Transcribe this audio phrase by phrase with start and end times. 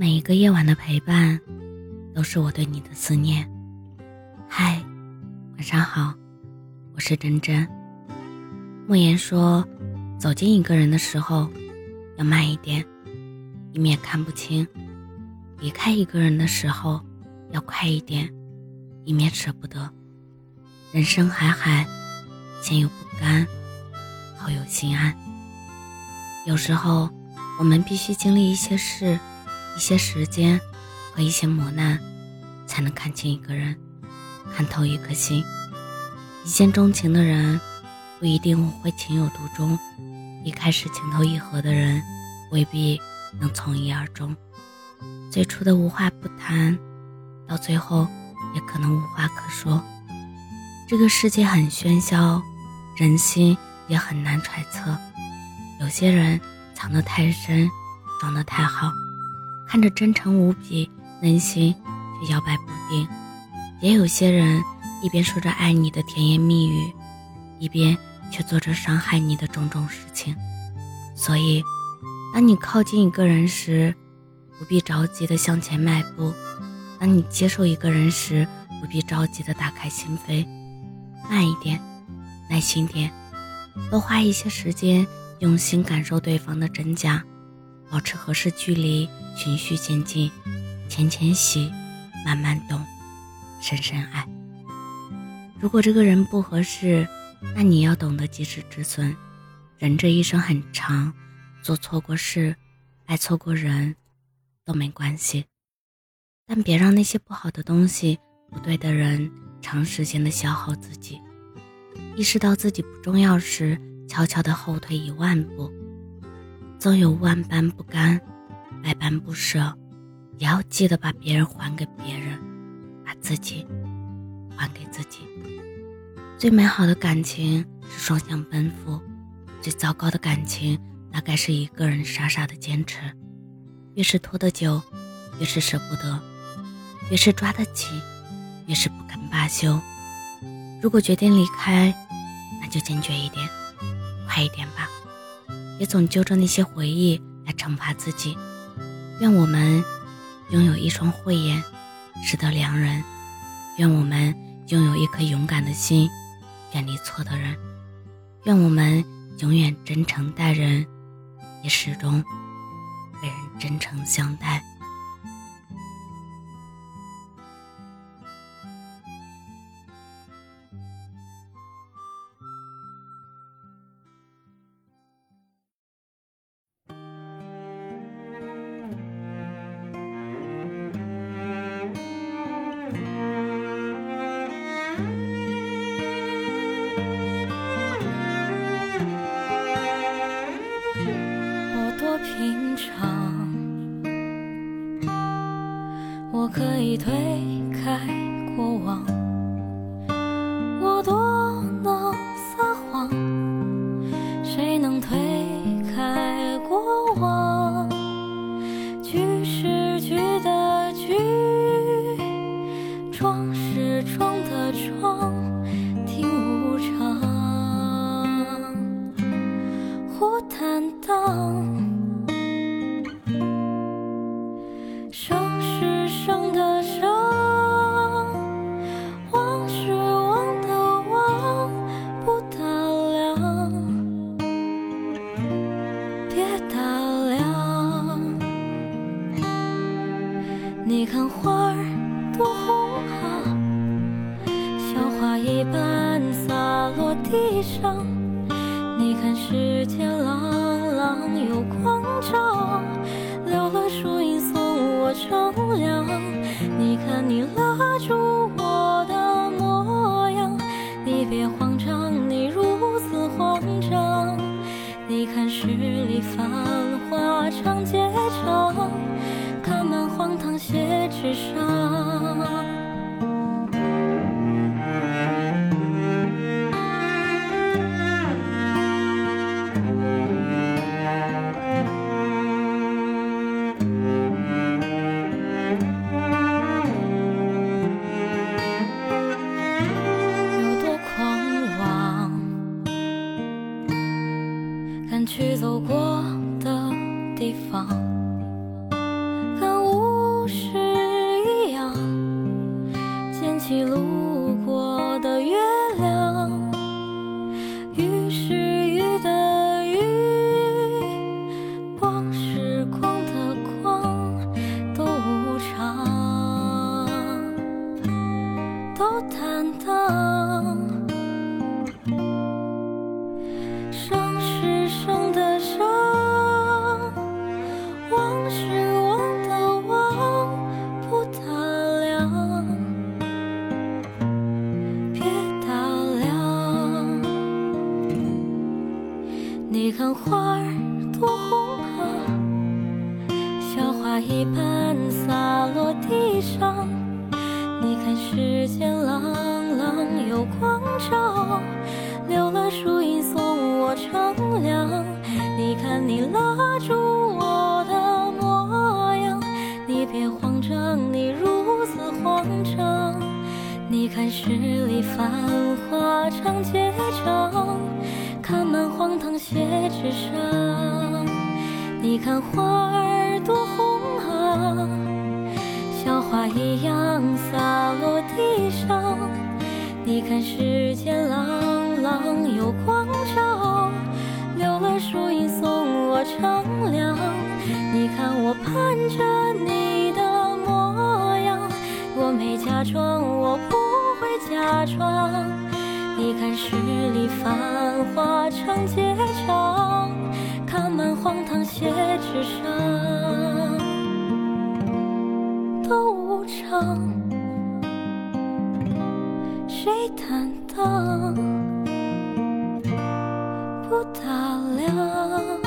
[0.00, 1.40] 每一个夜晚的陪伴，
[2.14, 3.44] 都是我对你的思念。
[4.48, 4.80] 嗨，
[5.56, 6.14] 晚上好，
[6.94, 7.68] 我是真真。
[8.86, 9.66] 莫言说，
[10.16, 11.50] 走进一个人的时候，
[12.16, 12.86] 要慢一点，
[13.72, 14.64] 以免看不清；
[15.58, 17.04] 离开一个人的时候，
[17.50, 18.32] 要快一点，
[19.04, 19.90] 以免舍不得。
[20.92, 21.84] 人生海海，
[22.62, 23.44] 先有不甘，
[24.36, 25.12] 后有心安。
[26.46, 27.10] 有时候，
[27.58, 29.18] 我们必须经历一些事。
[29.78, 30.60] 一些时间
[31.14, 32.00] 和一些磨难，
[32.66, 33.78] 才能看清一个人，
[34.52, 35.44] 看透一颗心。
[36.44, 37.60] 一见钟情的人
[38.18, 39.78] 不一定会情有独钟，
[40.44, 42.02] 一开始情投意合的人
[42.50, 43.00] 未必
[43.38, 44.34] 能从一而终。
[45.30, 46.76] 最初的无话不谈，
[47.46, 48.08] 到最后
[48.56, 49.80] 也可能无话可说。
[50.88, 52.42] 这个世界很喧嚣，
[52.96, 54.98] 人心也很难揣测。
[55.80, 56.40] 有些人
[56.74, 57.70] 藏得太深，
[58.20, 58.90] 装得太好。
[59.68, 61.74] 看着真诚无比，内心
[62.20, 63.06] 却摇摆不定；
[63.82, 64.62] 也有些人
[65.02, 66.90] 一边说着爱你的甜言蜜语，
[67.58, 67.94] 一边
[68.30, 70.34] 却做着伤害你的种种事情。
[71.14, 71.62] 所以，
[72.32, 73.94] 当你靠近一个人时，
[74.58, 76.32] 不必着急的向前迈步；
[76.98, 78.48] 当你接受一个人时，
[78.80, 80.46] 不必着急的打开心扉，
[81.28, 81.78] 慢一点，
[82.48, 83.12] 耐心点，
[83.90, 85.06] 多花一些时间，
[85.40, 87.22] 用心感受对方的真假。
[87.90, 90.30] 保持合适距离，循序渐进，
[90.88, 91.70] 浅浅喜，
[92.24, 92.84] 慢慢懂，
[93.60, 94.26] 深深爱。
[95.60, 97.06] 如果这个人不合适，
[97.54, 99.14] 那你要懂得及时止损。
[99.78, 101.12] 人这一生很长，
[101.62, 102.54] 做错过事，
[103.06, 103.94] 爱错过人，
[104.64, 105.44] 都没关系。
[106.46, 108.18] 但别让那些不好的东西、
[108.50, 109.30] 不对的人，
[109.60, 111.20] 长时间的消耗自己。
[112.16, 115.70] 意识到自己不重要时，悄悄的后退一万步。
[116.78, 118.20] 总有万般不甘，
[118.84, 119.76] 百般不舍，
[120.38, 122.38] 也要记得把别人还给别人，
[123.04, 123.66] 把自己
[124.56, 125.26] 还给自己。
[126.38, 129.02] 最美好的感情是双向奔赴，
[129.60, 130.78] 最糟糕的感情
[131.10, 133.00] 大概是一个人傻傻的坚持。
[133.94, 134.80] 越是拖得久，
[135.40, 136.16] 越是舍不得；
[137.10, 137.88] 越是抓得紧，
[138.68, 139.80] 越是不肯罢休。
[140.80, 141.92] 如果决定离开，
[142.60, 143.48] 那就坚决一点，
[144.28, 144.88] 快一点吧。
[145.78, 148.36] 也总揪着那些回忆来惩罚自己。
[149.20, 149.82] 愿我们
[150.50, 151.62] 拥有一双慧眼，
[152.22, 153.02] 识得良人；
[153.78, 154.34] 愿我们
[154.68, 156.08] 拥有一颗勇敢的心，
[156.74, 157.54] 远离错的人；
[158.44, 159.04] 愿我们
[159.38, 160.86] 永远真诚待人，
[161.62, 162.22] 也始终
[163.20, 164.62] 被人真诚相待。
[196.58, 197.14] 可以推
[197.72, 198.00] 开
[198.56, 199.06] 过往，
[200.82, 203.08] 我多能撒谎，
[240.88, 241.76] 你看花儿
[242.38, 243.44] 多红啊，
[244.78, 246.54] 小花一般洒
[246.96, 248.06] 落地上。
[248.98, 252.80] 你看世界朗朗有光照，
[253.44, 254.58] 留了树荫送
[255.02, 256.06] 我乘凉。
[256.78, 260.58] 你看你拉住我的模样，
[261.04, 262.64] 你别慌张，你如
[262.98, 263.60] 此慌
[263.90, 264.38] 张。
[265.06, 266.48] 你看十里繁
[267.10, 268.10] 华长街
[268.42, 268.90] 长。
[270.58, 271.54] 写纸上。
[290.60, 291.16] 有多狂
[291.78, 292.32] 妄，
[295.08, 296.24] 敢去走过
[296.60, 296.90] 的
[297.36, 298.07] 地方。
[319.30, 320.78] 坦荡
[323.90, 325.78] 生是生的生
[328.10, 328.58] 忘是
[329.00, 330.50] 忘的忘
[331.08, 331.40] 不打
[332.00, 332.66] 量
[335.12, 335.22] 别
[335.66, 335.68] 打
[336.20, 337.22] 量
[339.68, 340.62] 你看花儿
[341.18, 342.00] 多红啊
[343.60, 347.07] 笑花一般洒落地上。
[347.80, 349.22] 你看世间朗
[349.78, 351.60] 朗有光照，
[352.28, 355.04] 留了树荫送我乘凉。
[355.56, 359.40] 你看你拉住我的模样，
[359.86, 363.14] 你别慌张，你如此慌张。
[363.88, 365.30] 你看十里繁
[365.90, 366.92] 华长街
[367.24, 367.78] 长。
[368.42, 371.26] 看满荒唐写纸上，
[372.00, 372.62] 你看花
[372.94, 373.07] 儿
[380.28, 383.90] 看世间朗朗有光照，
[384.58, 387.16] 留了树荫送我乘凉。
[387.94, 389.24] 你看我盼着
[389.64, 390.20] 你的
[390.66, 391.58] 模样，
[392.14, 393.76] 我没假装，我不
[394.20, 395.32] 会假装。
[396.18, 399.16] 你看十里繁华长街
[399.46, 400.10] 长，
[400.66, 401.90] 看满荒唐写
[402.20, 402.60] 纸上
[405.88, 407.17] 都无常，
[410.16, 411.34] 坦荡
[413.88, 414.20] 不打
[414.76, 415.57] 量。